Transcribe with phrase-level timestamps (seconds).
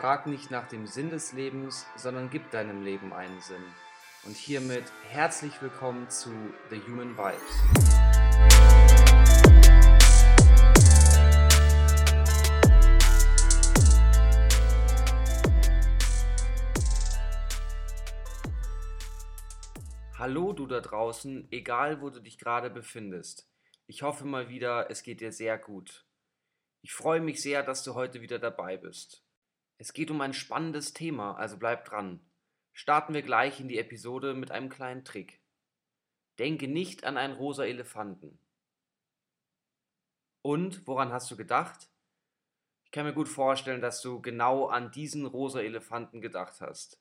[0.00, 3.62] Frag nicht nach dem Sinn des Lebens, sondern gib deinem Leben einen Sinn.
[4.24, 6.30] Und hiermit herzlich willkommen zu
[6.70, 7.36] The Human Vibes.
[20.16, 23.50] Hallo du da draußen, egal wo du dich gerade befindest.
[23.86, 26.06] Ich hoffe mal wieder, es geht dir sehr gut.
[26.80, 29.26] Ich freue mich sehr, dass du heute wieder dabei bist.
[29.80, 32.20] Es geht um ein spannendes Thema, also bleib dran.
[32.74, 35.40] Starten wir gleich in die Episode mit einem kleinen Trick.
[36.38, 38.38] Denke nicht an einen rosa Elefanten.
[40.42, 41.88] Und woran hast du gedacht?
[42.84, 47.00] Ich kann mir gut vorstellen, dass du genau an diesen rosa Elefanten gedacht hast.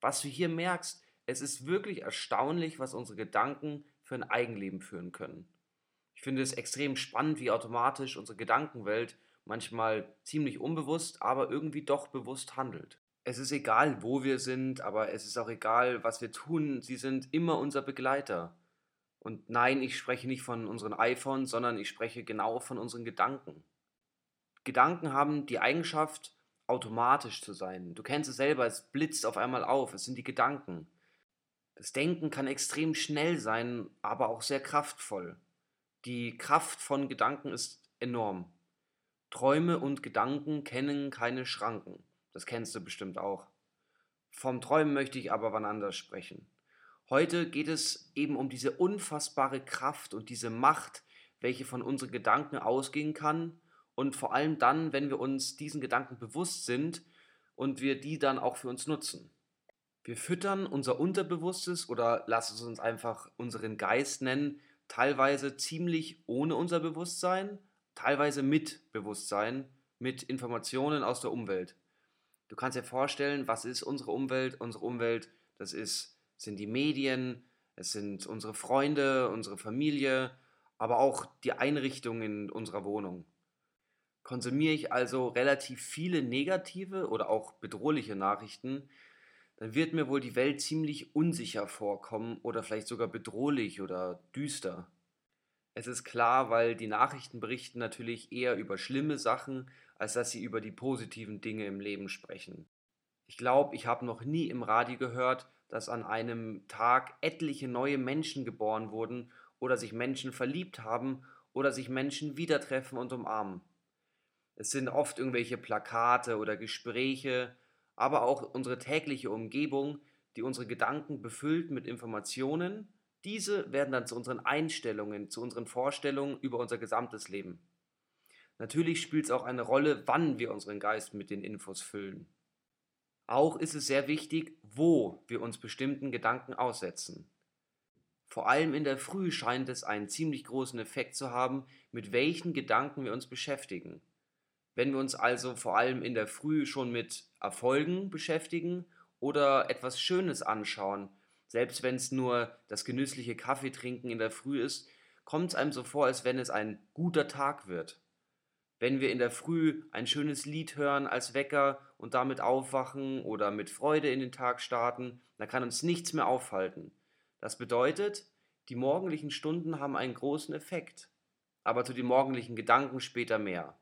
[0.00, 5.10] Was du hier merkst, es ist wirklich erstaunlich, was unsere Gedanken für ein Eigenleben führen
[5.10, 5.48] können.
[6.14, 12.08] Ich finde es extrem spannend, wie automatisch unsere Gedankenwelt manchmal ziemlich unbewusst, aber irgendwie doch
[12.08, 12.98] bewusst handelt.
[13.24, 16.96] Es ist egal, wo wir sind, aber es ist auch egal, was wir tun, sie
[16.96, 18.56] sind immer unser Begleiter.
[19.18, 23.64] Und nein, ich spreche nicht von unseren iPhones, sondern ich spreche genau von unseren Gedanken.
[24.64, 27.94] Gedanken haben die Eigenschaft, automatisch zu sein.
[27.94, 30.86] Du kennst es selber, es blitzt auf einmal auf, es sind die Gedanken.
[31.74, 35.36] Das Denken kann extrem schnell sein, aber auch sehr kraftvoll.
[36.04, 38.53] Die Kraft von Gedanken ist enorm.
[39.34, 42.04] Träume und Gedanken kennen keine Schranken.
[42.32, 43.48] Das kennst du bestimmt auch.
[44.30, 46.46] Vom Träumen möchte ich aber wann anders sprechen.
[47.10, 51.02] Heute geht es eben um diese unfassbare Kraft und diese Macht,
[51.40, 53.60] welche von unseren Gedanken ausgehen kann
[53.96, 57.02] und vor allem dann, wenn wir uns diesen Gedanken bewusst sind
[57.56, 59.34] und wir die dann auch für uns nutzen.
[60.04, 66.54] Wir füttern unser Unterbewusstes oder lass es uns einfach unseren Geist nennen, teilweise ziemlich ohne
[66.54, 67.58] unser Bewusstsein,
[67.94, 71.76] teilweise mit Bewusstsein, mit Informationen aus der Umwelt.
[72.48, 74.60] Du kannst dir vorstellen, was ist unsere Umwelt?
[74.60, 77.44] Unsere Umwelt, das ist, sind die Medien,
[77.76, 80.30] es sind unsere Freunde, unsere Familie,
[80.78, 83.24] aber auch die Einrichtungen in unserer Wohnung.
[84.22, 88.88] Konsumiere ich also relativ viele negative oder auch bedrohliche Nachrichten,
[89.56, 94.90] dann wird mir wohl die Welt ziemlich unsicher vorkommen oder vielleicht sogar bedrohlich oder düster.
[95.74, 100.42] Es ist klar, weil die Nachrichten berichten natürlich eher über schlimme Sachen, als dass sie
[100.42, 102.66] über die positiven Dinge im Leben sprechen.
[103.26, 107.98] Ich glaube, ich habe noch nie im Radio gehört, dass an einem Tag etliche neue
[107.98, 113.60] Menschen geboren wurden oder sich Menschen verliebt haben oder sich Menschen wieder treffen und umarmen.
[114.56, 117.56] Es sind oft irgendwelche Plakate oder Gespräche,
[117.96, 119.98] aber auch unsere tägliche Umgebung,
[120.36, 122.88] die unsere Gedanken befüllt mit Informationen.
[123.24, 127.58] Diese werden dann zu unseren Einstellungen, zu unseren Vorstellungen über unser gesamtes Leben.
[128.58, 132.26] Natürlich spielt es auch eine Rolle, wann wir unseren Geist mit den Infos füllen.
[133.26, 137.30] Auch ist es sehr wichtig, wo wir uns bestimmten Gedanken aussetzen.
[138.26, 142.52] Vor allem in der Früh scheint es einen ziemlich großen Effekt zu haben, mit welchen
[142.52, 144.02] Gedanken wir uns beschäftigen.
[144.74, 148.84] Wenn wir uns also vor allem in der Früh schon mit Erfolgen beschäftigen
[149.20, 151.08] oder etwas Schönes anschauen,
[151.48, 154.88] selbst wenn es nur das genüssliche Kaffeetrinken in der Früh ist,
[155.24, 158.00] kommt es einem so vor, als wenn es ein guter Tag wird.
[158.78, 163.50] Wenn wir in der Früh ein schönes Lied hören als Wecker und damit aufwachen oder
[163.50, 166.92] mit Freude in den Tag starten, dann kann uns nichts mehr aufhalten.
[167.40, 168.26] Das bedeutet,
[168.68, 171.08] die morgendlichen Stunden haben einen großen Effekt.
[171.62, 173.78] Aber zu den morgendlichen Gedanken später mehr.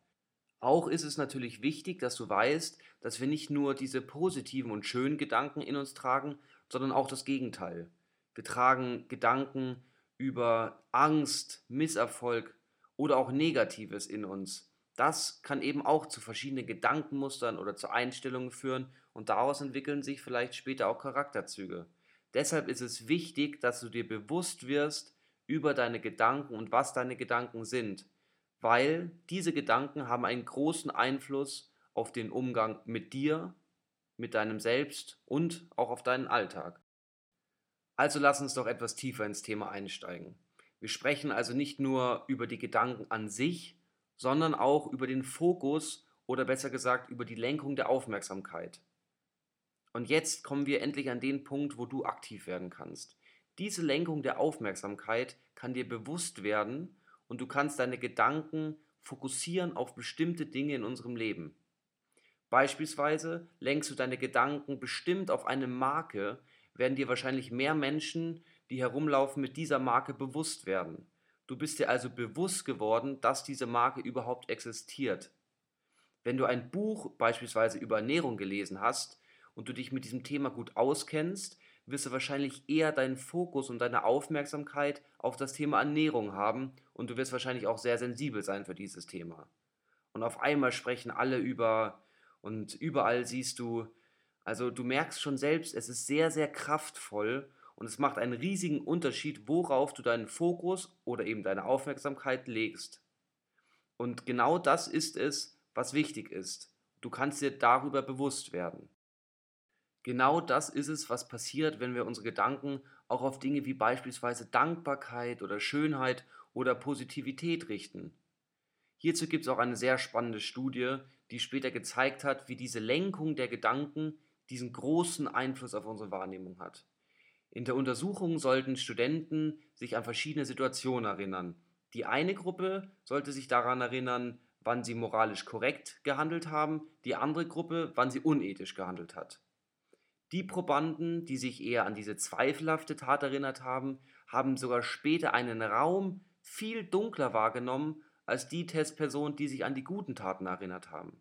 [0.61, 4.87] Auch ist es natürlich wichtig, dass du weißt, dass wir nicht nur diese positiven und
[4.87, 6.39] schönen Gedanken in uns tragen,
[6.73, 7.91] sondern auch das Gegenteil.
[8.35, 9.85] Wir tragen Gedanken
[10.17, 12.55] über Angst, Misserfolg
[12.97, 14.73] oder auch Negatives in uns.
[14.97, 20.23] Das kann eben auch zu verschiedenen Gedankenmustern oder zu Einstellungen führen und daraus entwickeln sich
[20.23, 21.87] vielleicht später auch Charakterzüge.
[22.35, 25.15] Deshalb ist es wichtig, dass du dir bewusst wirst
[25.47, 28.07] über deine Gedanken und was deine Gedanken sind
[28.63, 33.55] weil diese Gedanken haben einen großen Einfluss auf den Umgang mit dir,
[34.17, 36.81] mit deinem Selbst und auch auf deinen Alltag.
[37.97, 40.35] Also lass uns doch etwas tiefer ins Thema einsteigen.
[40.81, 43.79] Wir sprechen also nicht nur über die Gedanken an sich,
[44.17, 48.81] sondern auch über den Fokus oder besser gesagt über die Lenkung der Aufmerksamkeit.
[49.93, 53.17] Und jetzt kommen wir endlich an den Punkt, wo du aktiv werden kannst.
[53.59, 56.97] Diese Lenkung der Aufmerksamkeit kann dir bewusst werden
[57.29, 61.55] und du kannst deine Gedanken fokussieren auf bestimmte Dinge in unserem Leben.
[62.53, 66.39] Beispielsweise lenkst du deine Gedanken bestimmt auf eine Marke,
[66.75, 71.07] werden dir wahrscheinlich mehr Menschen, die herumlaufen, mit dieser Marke bewusst werden.
[71.47, 75.33] Du bist dir also bewusst geworden, dass diese Marke überhaupt existiert.
[76.25, 79.19] Wenn du ein Buch beispielsweise über Ernährung gelesen hast
[79.55, 83.79] und du dich mit diesem Thema gut auskennst, wirst du wahrscheinlich eher deinen Fokus und
[83.79, 88.67] deine Aufmerksamkeit auf das Thema Ernährung haben und du wirst wahrscheinlich auch sehr sensibel sein
[88.67, 89.49] für dieses Thema.
[90.13, 92.03] Und auf einmal sprechen alle über
[92.43, 93.87] und überall siehst du,
[94.45, 98.81] also du merkst schon selbst, es ist sehr, sehr kraftvoll und es macht einen riesigen
[98.81, 103.01] Unterschied, worauf du deinen Fokus oder eben deine Aufmerksamkeit legst.
[103.97, 106.75] Und genau das ist es, was wichtig ist.
[107.01, 108.89] Du kannst dir darüber bewusst werden.
[110.03, 114.47] Genau das ist es, was passiert, wenn wir unsere Gedanken auch auf Dinge wie beispielsweise
[114.47, 116.25] Dankbarkeit oder Schönheit
[116.55, 118.13] oder Positivität richten.
[119.03, 120.99] Hierzu gibt es auch eine sehr spannende Studie,
[121.33, 124.17] die später gezeigt hat, wie diese Lenkung der Gedanken
[124.49, 126.87] diesen großen Einfluss auf unsere Wahrnehmung hat.
[127.51, 131.57] In der Untersuchung sollten Studenten sich an verschiedene Situationen erinnern.
[131.95, 137.49] Die eine Gruppe sollte sich daran erinnern, wann sie moralisch korrekt gehandelt haben, die andere
[137.49, 139.41] Gruppe, wann sie unethisch gehandelt hat.
[140.31, 143.99] Die Probanden, die sich eher an diese zweifelhafte Tat erinnert haben,
[144.29, 149.85] haben sogar später einen Raum viel dunkler wahrgenommen als die Testpersonen, die sich an die
[149.85, 151.21] guten Taten erinnert haben.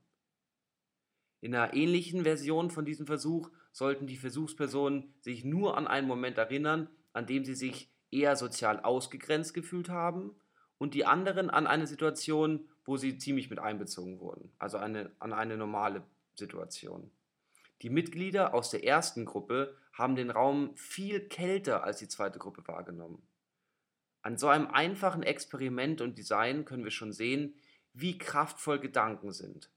[1.41, 6.37] In einer ähnlichen Version von diesem Versuch sollten die Versuchspersonen sich nur an einen Moment
[6.37, 10.35] erinnern, an dem sie sich eher sozial ausgegrenzt gefühlt haben
[10.77, 15.33] und die anderen an eine Situation, wo sie ziemlich mit einbezogen wurden, also eine, an
[15.33, 16.03] eine normale
[16.35, 17.11] Situation.
[17.81, 22.67] Die Mitglieder aus der ersten Gruppe haben den Raum viel kälter als die zweite Gruppe
[22.67, 23.21] wahrgenommen.
[24.21, 27.55] An so einem einfachen Experiment und Design können wir schon sehen,
[27.93, 29.71] wie kraftvoll Gedanken sind.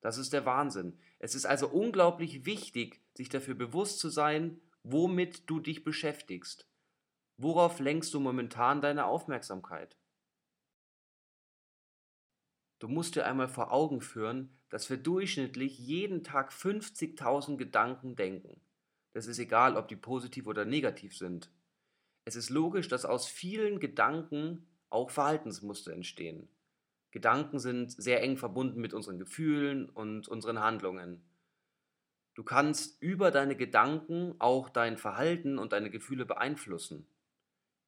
[0.00, 0.98] Das ist der Wahnsinn.
[1.18, 6.68] Es ist also unglaublich wichtig, sich dafür bewusst zu sein, womit du dich beschäftigst.
[7.36, 9.96] Worauf lenkst du momentan deine Aufmerksamkeit?
[12.78, 18.60] Du musst dir einmal vor Augen führen, dass wir durchschnittlich jeden Tag 50.000 Gedanken denken.
[19.12, 21.50] Das ist egal, ob die positiv oder negativ sind.
[22.28, 26.46] Es ist logisch, dass aus vielen Gedanken auch Verhaltensmuster entstehen.
[27.10, 31.22] Gedanken sind sehr eng verbunden mit unseren Gefühlen und unseren Handlungen.
[32.34, 37.06] Du kannst über deine Gedanken auch dein Verhalten und deine Gefühle beeinflussen.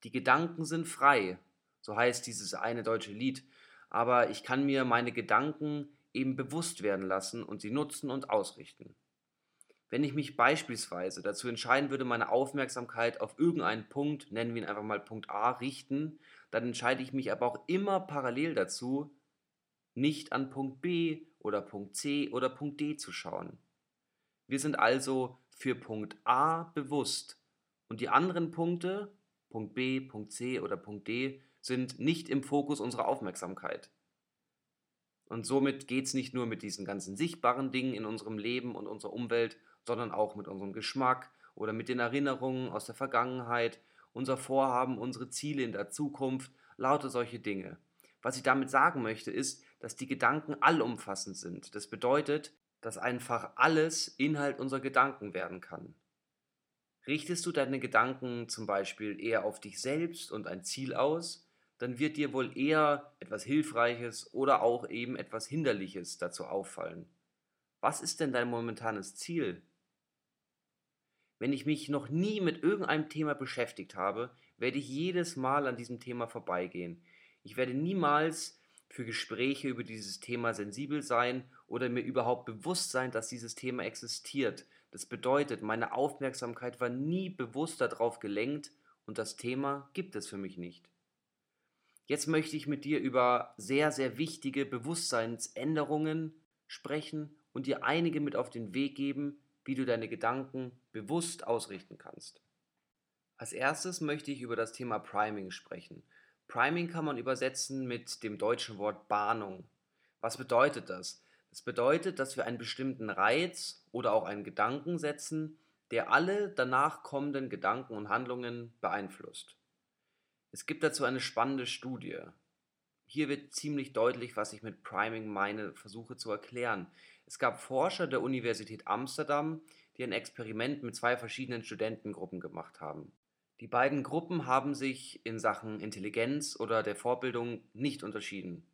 [0.04, 1.38] Die Gedanken sind frei,
[1.82, 3.44] so heißt dieses eine deutsche Lied,
[3.90, 8.94] aber ich kann mir meine Gedanken eben bewusst werden lassen und sie nutzen und ausrichten.
[9.90, 14.68] Wenn ich mich beispielsweise dazu entscheiden würde, meine Aufmerksamkeit auf irgendeinen Punkt, nennen wir ihn
[14.68, 16.20] einfach mal Punkt A, richten,
[16.52, 19.12] dann entscheide ich mich aber auch immer parallel dazu,
[19.94, 23.58] nicht an Punkt B oder Punkt C oder Punkt D zu schauen.
[24.46, 27.40] Wir sind also für Punkt A bewusst
[27.88, 29.12] und die anderen Punkte,
[29.50, 33.90] Punkt B, Punkt C oder Punkt D, sind nicht im Fokus unserer Aufmerksamkeit.
[35.26, 38.86] Und somit geht es nicht nur mit diesen ganzen sichtbaren Dingen in unserem Leben und
[38.86, 43.80] unserer Umwelt, sondern auch mit unserem Geschmack oder mit den Erinnerungen aus der Vergangenheit,
[44.12, 47.78] unser Vorhaben, unsere Ziele in der Zukunft, lauter solche Dinge.
[48.22, 51.74] Was ich damit sagen möchte, ist, dass die Gedanken allumfassend sind.
[51.74, 55.94] Das bedeutet, dass einfach alles Inhalt unserer Gedanken werden kann.
[57.06, 61.46] Richtest du deine Gedanken zum Beispiel eher auf dich selbst und ein Ziel aus,
[61.78, 67.08] dann wird dir wohl eher etwas Hilfreiches oder auch eben etwas Hinderliches dazu auffallen.
[67.80, 69.62] Was ist denn dein momentanes Ziel?
[71.40, 75.74] Wenn ich mich noch nie mit irgendeinem Thema beschäftigt habe, werde ich jedes Mal an
[75.74, 77.02] diesem Thema vorbeigehen.
[77.42, 83.10] Ich werde niemals für Gespräche über dieses Thema sensibel sein oder mir überhaupt bewusst sein,
[83.10, 84.66] dass dieses Thema existiert.
[84.90, 88.72] Das bedeutet, meine Aufmerksamkeit war nie bewusst darauf gelenkt
[89.06, 90.90] und das Thema gibt es für mich nicht.
[92.04, 96.34] Jetzt möchte ich mit dir über sehr, sehr wichtige Bewusstseinsänderungen
[96.66, 101.98] sprechen und dir einige mit auf den Weg geben, wie du deine Gedanken bewusst ausrichten
[101.98, 102.42] kannst.
[103.36, 106.02] Als erstes möchte ich über das Thema Priming sprechen.
[106.46, 109.68] Priming kann man übersetzen mit dem deutschen Wort Bahnung.
[110.20, 111.24] Was bedeutet das?
[111.50, 115.58] Das bedeutet, dass wir einen bestimmten Reiz oder auch einen Gedanken setzen,
[115.90, 119.56] der alle danach kommenden Gedanken und Handlungen beeinflusst.
[120.52, 122.18] Es gibt dazu eine spannende Studie.
[123.06, 126.86] Hier wird ziemlich deutlich, was ich mit Priming meine, versuche zu erklären.
[127.30, 129.60] Es gab Forscher der Universität Amsterdam,
[129.96, 133.12] die ein Experiment mit zwei verschiedenen Studentengruppen gemacht haben.
[133.60, 138.66] Die beiden Gruppen haben sich in Sachen Intelligenz oder der Vorbildung nicht unterschieden.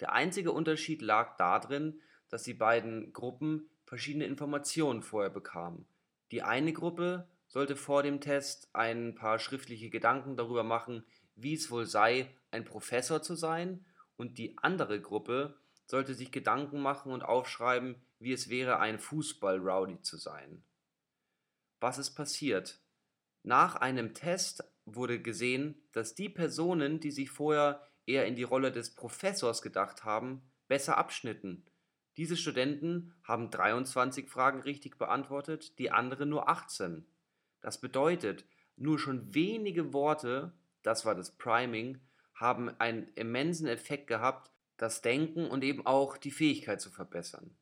[0.00, 5.86] Der einzige Unterschied lag darin, dass die beiden Gruppen verschiedene Informationen vorher bekamen.
[6.30, 11.06] Die eine Gruppe sollte vor dem Test ein paar schriftliche Gedanken darüber machen,
[11.36, 16.80] wie es wohl sei, ein Professor zu sein, und die andere Gruppe sollte sich Gedanken
[16.80, 20.62] machen und aufschreiben, wie es wäre, ein Fußball-Rowdy zu sein.
[21.80, 22.80] Was ist passiert?
[23.42, 28.72] Nach einem Test wurde gesehen, dass die Personen, die sich vorher eher in die Rolle
[28.72, 31.64] des Professors gedacht haben, besser abschnitten.
[32.16, 37.04] Diese Studenten haben 23 Fragen richtig beantwortet, die anderen nur 18.
[37.60, 38.44] Das bedeutet,
[38.76, 42.00] nur schon wenige Worte, das war das Priming,
[42.34, 44.50] haben einen immensen Effekt gehabt,
[44.84, 47.56] das Denken und eben auch die Fähigkeit zu verbessern.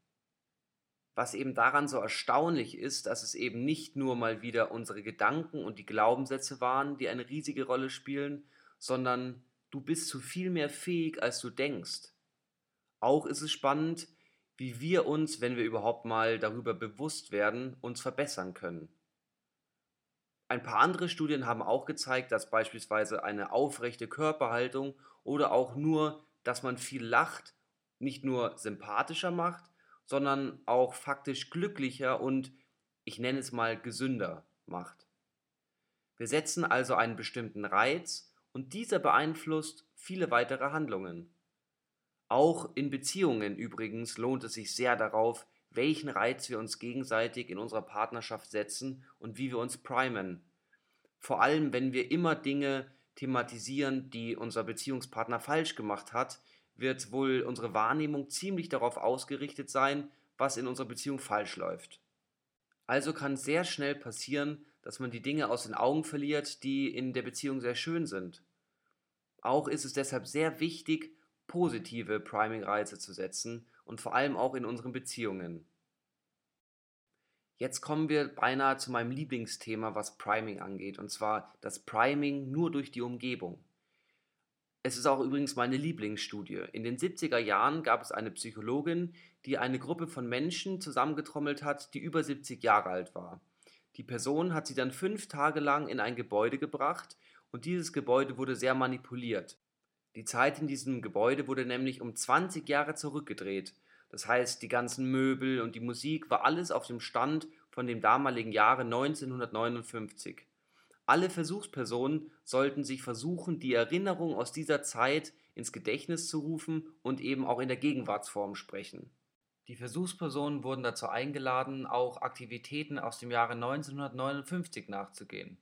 [1.14, 5.62] Was eben daran so erstaunlich ist, dass es eben nicht nur mal wieder unsere Gedanken
[5.64, 10.68] und die Glaubenssätze waren, die eine riesige Rolle spielen, sondern du bist zu viel mehr
[10.68, 12.12] fähig, als du denkst.
[12.98, 14.08] Auch ist es spannend,
[14.56, 18.88] wie wir uns, wenn wir überhaupt mal darüber bewusst werden, uns verbessern können.
[20.48, 26.26] Ein paar andere Studien haben auch gezeigt, dass beispielsweise eine aufrechte Körperhaltung oder auch nur,
[26.44, 27.54] dass man viel lacht,
[27.98, 29.64] nicht nur sympathischer macht,
[30.04, 32.52] sondern auch faktisch glücklicher und
[33.04, 35.06] ich nenne es mal gesünder macht.
[36.16, 41.32] Wir setzen also einen bestimmten Reiz und dieser beeinflusst viele weitere Handlungen.
[42.28, 47.58] Auch in Beziehungen übrigens lohnt es sich sehr darauf, welchen Reiz wir uns gegenseitig in
[47.58, 50.42] unserer Partnerschaft setzen und wie wir uns primen.
[51.18, 56.40] Vor allem, wenn wir immer Dinge thematisieren, die unser Beziehungspartner falsch gemacht hat,
[56.76, 62.00] wird wohl unsere Wahrnehmung ziemlich darauf ausgerichtet sein, was in unserer Beziehung falsch läuft.
[62.86, 67.12] Also kann sehr schnell passieren, dass man die Dinge aus den Augen verliert, die in
[67.12, 68.42] der Beziehung sehr schön sind.
[69.40, 71.16] Auch ist es deshalb sehr wichtig,
[71.46, 75.66] positive Priming-Reize zu setzen und vor allem auch in unseren Beziehungen.
[77.62, 82.72] Jetzt kommen wir beinahe zu meinem Lieblingsthema, was Priming angeht, und zwar das Priming nur
[82.72, 83.62] durch die Umgebung.
[84.82, 86.64] Es ist auch übrigens meine Lieblingsstudie.
[86.72, 89.14] In den 70er Jahren gab es eine Psychologin,
[89.46, 93.40] die eine Gruppe von Menschen zusammengetrommelt hat, die über 70 Jahre alt war.
[93.94, 97.16] Die Person hat sie dann fünf Tage lang in ein Gebäude gebracht
[97.52, 99.56] und dieses Gebäude wurde sehr manipuliert.
[100.16, 103.72] Die Zeit in diesem Gebäude wurde nämlich um 20 Jahre zurückgedreht.
[104.12, 108.02] Das heißt, die ganzen Möbel und die Musik war alles auf dem Stand von dem
[108.02, 110.42] damaligen Jahre 1959.
[111.06, 117.22] Alle Versuchspersonen sollten sich versuchen, die Erinnerung aus dieser Zeit ins Gedächtnis zu rufen und
[117.22, 119.10] eben auch in der Gegenwartsform sprechen.
[119.68, 125.56] Die Versuchspersonen wurden dazu eingeladen, auch Aktivitäten aus dem Jahre 1959 nachzugehen.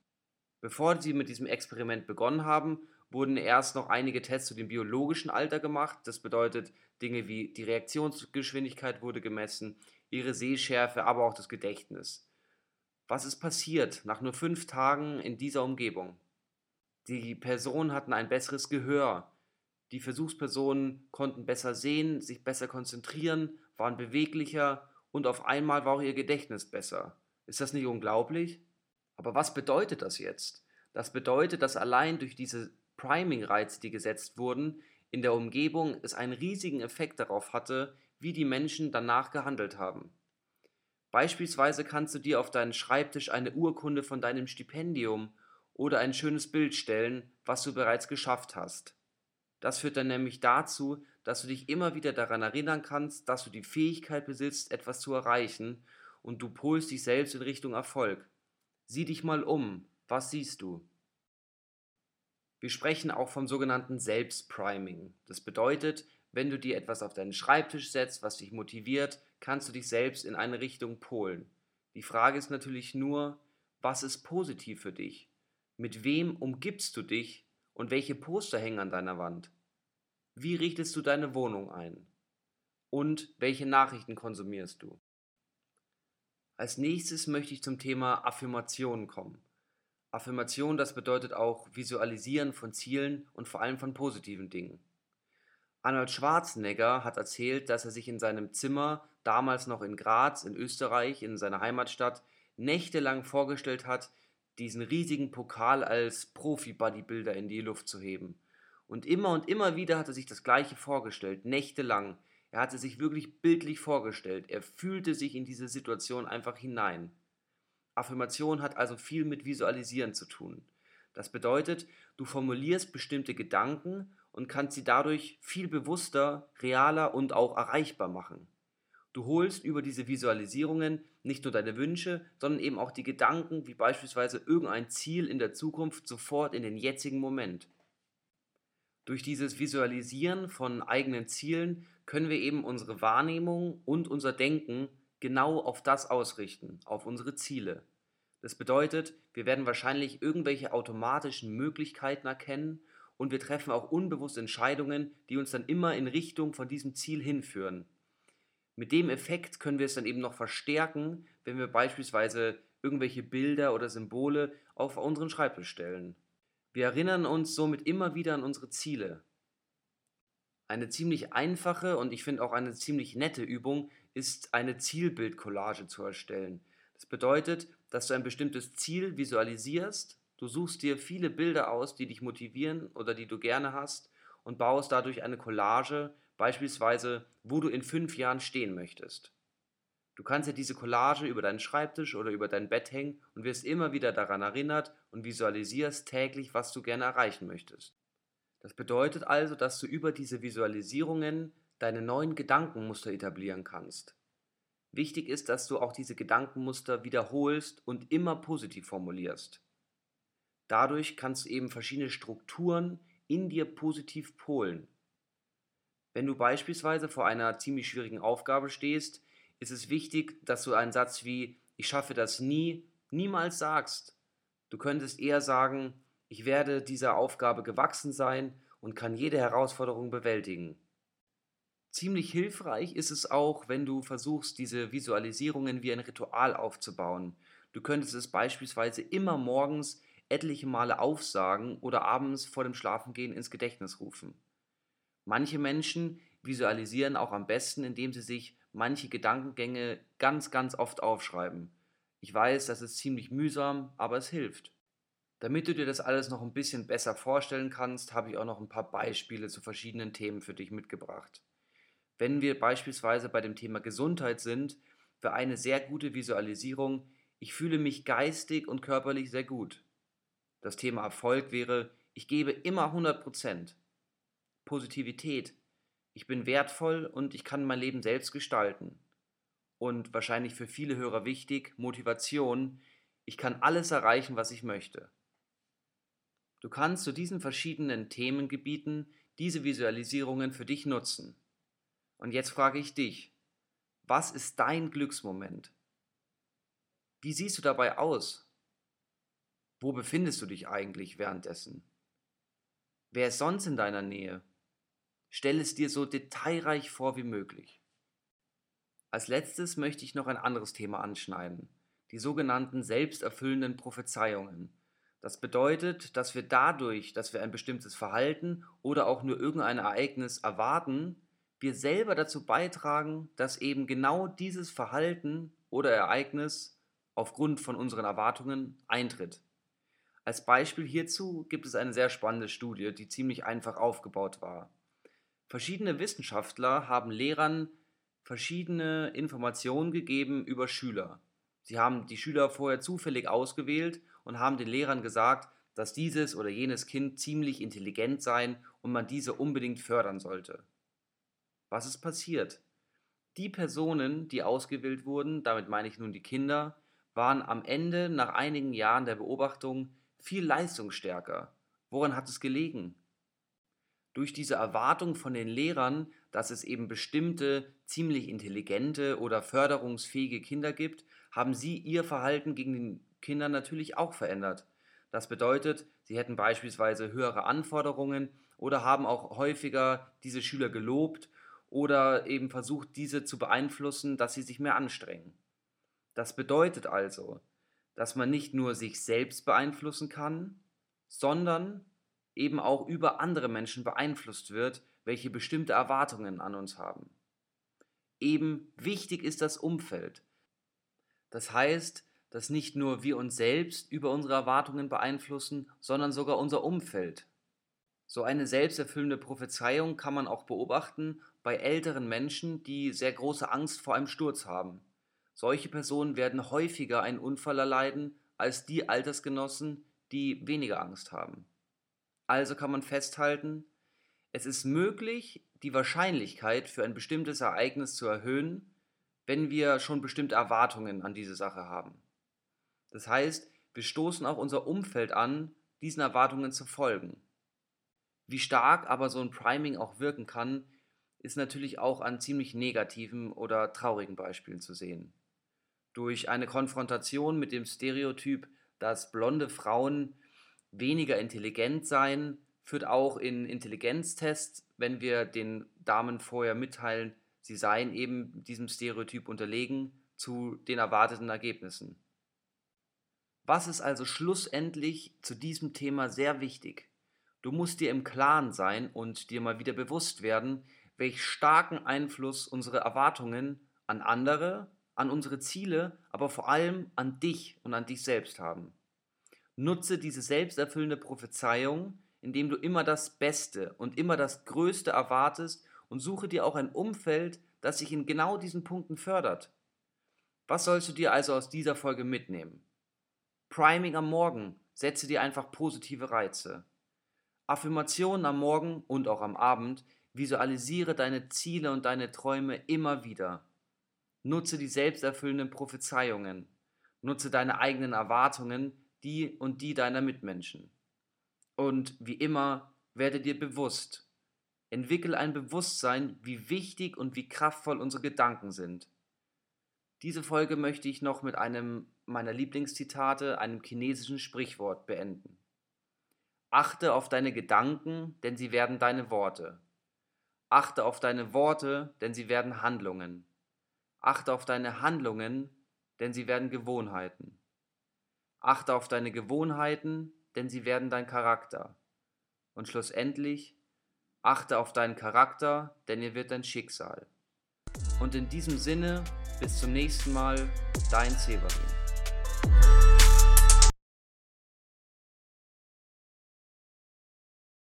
[0.59, 2.79] Bevor sie mit diesem Experiment begonnen haben,
[3.11, 5.99] wurden erst noch einige Tests zu dem biologischen Alter gemacht.
[6.05, 9.77] Das bedeutet, Dinge wie die Reaktionsgeschwindigkeit wurde gemessen,
[10.09, 12.27] ihre Sehschärfe, aber auch das Gedächtnis.
[13.07, 16.17] Was ist passiert nach nur fünf Tagen in dieser Umgebung?
[17.07, 19.31] Die Personen hatten ein besseres Gehör.
[19.91, 26.01] Die Versuchspersonen konnten besser sehen, sich besser konzentrieren, waren beweglicher und auf einmal war auch
[26.01, 27.17] ihr Gedächtnis besser.
[27.47, 28.61] Ist das nicht unglaublich?
[29.17, 30.63] Aber was bedeutet das jetzt?
[30.93, 36.33] Das bedeutet, dass allein durch diese Priming-Reize, die gesetzt wurden, in der Umgebung es einen
[36.33, 40.13] riesigen Effekt darauf hatte, wie die Menschen danach gehandelt haben.
[41.09, 45.33] Beispielsweise kannst du dir auf deinen Schreibtisch eine Urkunde von deinem Stipendium
[45.73, 48.95] oder ein schönes Bild stellen, was du bereits geschafft hast.
[49.59, 53.49] Das führt dann nämlich dazu, dass du dich immer wieder daran erinnern kannst, dass du
[53.49, 55.83] die Fähigkeit besitzt, etwas zu erreichen
[56.21, 58.29] und du polst dich selbst in Richtung Erfolg.
[58.85, 59.87] Sieh dich mal um.
[60.07, 60.87] Was siehst du?
[62.61, 65.15] Wir sprechen auch vom sogenannten Selbstpriming.
[65.25, 69.73] Das bedeutet, wenn du dir etwas auf deinen Schreibtisch setzt, was dich motiviert, kannst du
[69.73, 71.49] dich selbst in eine Richtung polen.
[71.95, 73.41] Die Frage ist natürlich nur,
[73.81, 75.27] was ist positiv für dich?
[75.75, 79.51] Mit wem umgibst du dich und welche Poster hängen an deiner Wand?
[80.35, 82.05] Wie richtest du deine Wohnung ein?
[82.91, 84.99] Und welche Nachrichten konsumierst du?
[86.57, 89.41] Als nächstes möchte ich zum Thema Affirmationen kommen.
[90.11, 94.79] Affirmation, das bedeutet auch Visualisieren von Zielen und vor allem von positiven Dingen.
[95.81, 100.55] Arnold Schwarzenegger hat erzählt, dass er sich in seinem Zimmer, damals noch in Graz in
[100.55, 102.23] Österreich, in seiner Heimatstadt,
[102.57, 104.11] nächtelang vorgestellt hat,
[104.59, 108.39] diesen riesigen Pokal als Profi-Bodybuilder in die Luft zu heben.
[108.87, 112.17] Und immer und immer wieder hat er sich das Gleiche vorgestellt, nächtelang.
[112.51, 114.49] Er hatte sich wirklich bildlich vorgestellt.
[114.49, 117.11] Er fühlte sich in diese Situation einfach hinein.
[118.01, 120.61] Affirmation hat also viel mit Visualisieren zu tun.
[121.13, 127.55] Das bedeutet, du formulierst bestimmte Gedanken und kannst sie dadurch viel bewusster, realer und auch
[127.55, 128.47] erreichbar machen.
[129.13, 133.73] Du holst über diese Visualisierungen nicht nur deine Wünsche, sondern eben auch die Gedanken, wie
[133.73, 137.67] beispielsweise irgendein Ziel in der Zukunft, sofort in den jetzigen Moment.
[139.05, 144.89] Durch dieses Visualisieren von eigenen Zielen können wir eben unsere Wahrnehmung und unser Denken
[145.21, 147.83] genau auf das ausrichten, auf unsere Ziele.
[148.41, 152.81] Das bedeutet, wir werden wahrscheinlich irgendwelche automatischen Möglichkeiten erkennen
[153.17, 157.21] und wir treffen auch unbewusst Entscheidungen, die uns dann immer in Richtung von diesem Ziel
[157.21, 157.85] hinführen.
[158.75, 163.75] Mit dem Effekt können wir es dann eben noch verstärken, wenn wir beispielsweise irgendwelche Bilder
[163.75, 166.15] oder Symbole auf unseren Schreibtisch stellen.
[166.73, 169.23] Wir erinnern uns somit immer wieder an unsere Ziele.
[170.67, 176.03] Eine ziemlich einfache und ich finde auch eine ziemlich nette Übung ist eine Zielbildcollage zu
[176.03, 176.61] erstellen.
[176.93, 182.07] Das bedeutet, dass du ein bestimmtes Ziel visualisierst, du suchst dir viele Bilder aus, die
[182.07, 184.11] dich motivieren oder die du gerne hast
[184.43, 189.31] und baust dadurch eine Collage, beispielsweise, wo du in fünf Jahren stehen möchtest.
[190.15, 193.63] Du kannst ja diese Collage über deinen Schreibtisch oder über dein Bett hängen und wirst
[193.63, 197.95] immer wieder daran erinnert und visualisierst täglich, was du gerne erreichen möchtest.
[198.59, 204.15] Das bedeutet also, dass du über diese Visualisierungen deine neuen Gedankenmuster etablieren kannst.
[204.91, 209.61] Wichtig ist, dass du auch diese Gedankenmuster wiederholst und immer positiv formulierst.
[210.67, 214.87] Dadurch kannst du eben verschiedene Strukturen in dir positiv polen.
[216.13, 219.23] Wenn du beispielsweise vor einer ziemlich schwierigen Aufgabe stehst,
[219.59, 224.15] ist es wichtig, dass du einen Satz wie ich schaffe das nie niemals sagst.
[224.69, 225.93] Du könntest eher sagen,
[226.27, 230.77] ich werde dieser Aufgabe gewachsen sein und kann jede Herausforderung bewältigen.
[231.91, 237.37] Ziemlich hilfreich ist es auch, wenn du versuchst, diese Visualisierungen wie ein Ritual aufzubauen.
[237.73, 243.51] Du könntest es beispielsweise immer morgens etliche Male aufsagen oder abends vor dem Schlafengehen ins
[243.51, 244.41] Gedächtnis rufen.
[245.25, 251.71] Manche Menschen visualisieren auch am besten, indem sie sich manche Gedankengänge ganz, ganz oft aufschreiben.
[252.21, 254.73] Ich weiß, das ist ziemlich mühsam, aber es hilft.
[255.39, 258.61] Damit du dir das alles noch ein bisschen besser vorstellen kannst, habe ich auch noch
[258.61, 261.43] ein paar Beispiele zu verschiedenen Themen für dich mitgebracht.
[262.21, 264.77] Wenn wir beispielsweise bei dem Thema Gesundheit sind,
[265.21, 269.83] für eine sehr gute Visualisierung, ich fühle mich geistig und körperlich sehr gut.
[270.61, 273.73] Das Thema Erfolg wäre, ich gebe immer 100%.
[274.65, 275.55] Positivität,
[276.13, 278.99] ich bin wertvoll und ich kann mein Leben selbst gestalten.
[279.79, 282.83] Und wahrscheinlich für viele Hörer wichtig, Motivation,
[283.25, 285.09] ich kann alles erreichen, was ich möchte.
[286.59, 291.40] Du kannst zu diesen verschiedenen Themengebieten diese Visualisierungen für dich nutzen.
[292.21, 293.35] Und jetzt frage ich dich,
[294.03, 295.73] was ist dein Glücksmoment?
[297.19, 298.47] Wie siehst du dabei aus?
[299.79, 301.83] Wo befindest du dich eigentlich währenddessen?
[303.09, 304.43] Wer ist sonst in deiner Nähe?
[305.31, 307.81] Stell es dir so detailreich vor wie möglich.
[309.09, 311.69] Als letztes möchte ich noch ein anderes Thema anschneiden,
[312.11, 314.71] die sogenannten selbsterfüllenden Prophezeiungen.
[315.21, 320.37] Das bedeutet, dass wir dadurch, dass wir ein bestimmtes Verhalten oder auch nur irgendein Ereignis
[320.37, 321.19] erwarten,
[321.61, 326.77] wir selber dazu beitragen, dass eben genau dieses Verhalten oder Ereignis
[327.13, 329.41] aufgrund von unseren Erwartungen eintritt.
[330.25, 334.71] Als Beispiel hierzu gibt es eine sehr spannende Studie, die ziemlich einfach aufgebaut war.
[335.47, 337.69] Verschiedene Wissenschaftler haben Lehrern
[338.23, 341.19] verschiedene Informationen gegeben über Schüler.
[341.63, 346.49] Sie haben die Schüler vorher zufällig ausgewählt und haben den Lehrern gesagt, dass dieses oder
[346.49, 350.63] jenes Kind ziemlich intelligent sein und man diese unbedingt fördern sollte.
[351.71, 352.61] Was ist passiert?
[353.37, 356.75] Die Personen, die ausgewählt wurden, damit meine ich nun die Kinder,
[357.13, 361.55] waren am Ende nach einigen Jahren der Beobachtung viel leistungsstärker.
[361.89, 362.95] Woran hat es gelegen?
[364.13, 370.73] Durch diese Erwartung von den Lehrern, dass es eben bestimmte ziemlich intelligente oder förderungsfähige Kinder
[370.73, 374.67] gibt, haben sie ihr Verhalten gegen den Kindern natürlich auch verändert.
[375.09, 381.29] Das bedeutet, sie hätten beispielsweise höhere Anforderungen oder haben auch häufiger diese Schüler gelobt
[381.71, 385.33] oder eben versucht, diese zu beeinflussen, dass sie sich mehr anstrengen.
[386.13, 387.39] Das bedeutet also,
[387.95, 390.59] dass man nicht nur sich selbst beeinflussen kann,
[391.07, 391.85] sondern
[392.35, 397.09] eben auch über andere Menschen beeinflusst wird, welche bestimmte Erwartungen an uns haben.
[398.19, 400.21] Eben wichtig ist das Umfeld.
[401.29, 406.63] Das heißt, dass nicht nur wir uns selbst über unsere Erwartungen beeinflussen, sondern sogar unser
[406.63, 407.27] Umfeld.
[408.07, 413.81] So eine selbsterfüllende Prophezeiung kann man auch beobachten bei älteren Menschen, die sehr große Angst
[413.81, 414.81] vor einem Sturz haben.
[415.33, 421.45] Solche Personen werden häufiger einen Unfall erleiden als die Altersgenossen, die weniger Angst haben.
[422.27, 423.65] Also kann man festhalten,
[424.33, 428.73] es ist möglich, die Wahrscheinlichkeit für ein bestimmtes Ereignis zu erhöhen,
[429.25, 432.01] wenn wir schon bestimmte Erwartungen an diese Sache haben.
[432.91, 437.21] Das heißt, wir stoßen auch unser Umfeld an, diesen Erwartungen zu folgen.
[438.27, 440.65] Wie stark aber so ein Priming auch wirken kann,
[441.23, 445.13] ist natürlich auch an ziemlich negativen oder traurigen Beispielen zu sehen.
[445.93, 448.47] Durch eine Konfrontation mit dem Stereotyp,
[448.79, 450.15] dass blonde Frauen
[450.71, 457.93] weniger intelligent seien, führt auch in Intelligenztests, wenn wir den Damen vorher mitteilen, sie seien
[457.93, 461.99] eben diesem Stereotyp unterlegen, zu den erwarteten Ergebnissen.
[463.43, 466.89] Was ist also schlussendlich zu diesem Thema sehr wichtig?
[467.41, 470.63] Du musst dir im Klaren sein und dir mal wieder bewusst werden,
[470.97, 477.59] welch starken Einfluss unsere Erwartungen an andere, an unsere Ziele, aber vor allem an dich
[477.63, 478.73] und an dich selbst haben.
[479.55, 485.99] Nutze diese selbsterfüllende Prophezeiung, indem du immer das Beste und immer das Größte erwartest und
[485.99, 489.51] suche dir auch ein Umfeld, das sich in genau diesen Punkten fördert.
[490.47, 492.63] Was sollst du dir also aus dieser Folge mitnehmen?
[493.49, 496.63] Priming am Morgen, setze dir einfach positive Reize.
[497.47, 503.45] Affirmationen am Morgen und auch am Abend, visualisiere deine Ziele und deine Träume immer wieder.
[504.23, 506.47] Nutze die selbsterfüllenden Prophezeiungen.
[507.01, 510.69] Nutze deine eigenen Erwartungen, die und die deiner Mitmenschen.
[511.55, 514.07] Und wie immer, werde dir bewusst.
[514.69, 518.87] Entwickel ein Bewusstsein, wie wichtig und wie kraftvoll unsere Gedanken sind.
[520.01, 525.37] Diese Folge möchte ich noch mit einem meiner Lieblingszitate, einem chinesischen Sprichwort beenden.
[526.49, 529.59] Achte auf deine Gedanken, denn sie werden deine Worte.
[530.51, 533.25] Achte auf deine Worte, denn sie werden Handlungen.
[534.01, 535.49] Achte auf deine Handlungen,
[536.01, 537.39] denn sie werden Gewohnheiten.
[538.41, 541.77] Achte auf deine Gewohnheiten, denn sie werden dein Charakter.
[542.53, 543.55] Und schlussendlich,
[544.23, 547.07] achte auf deinen Charakter, denn er wird dein Schicksal.
[548.01, 549.05] Und in diesem Sinne,
[549.39, 550.49] bis zum nächsten Mal,
[550.91, 551.80] dein Severin.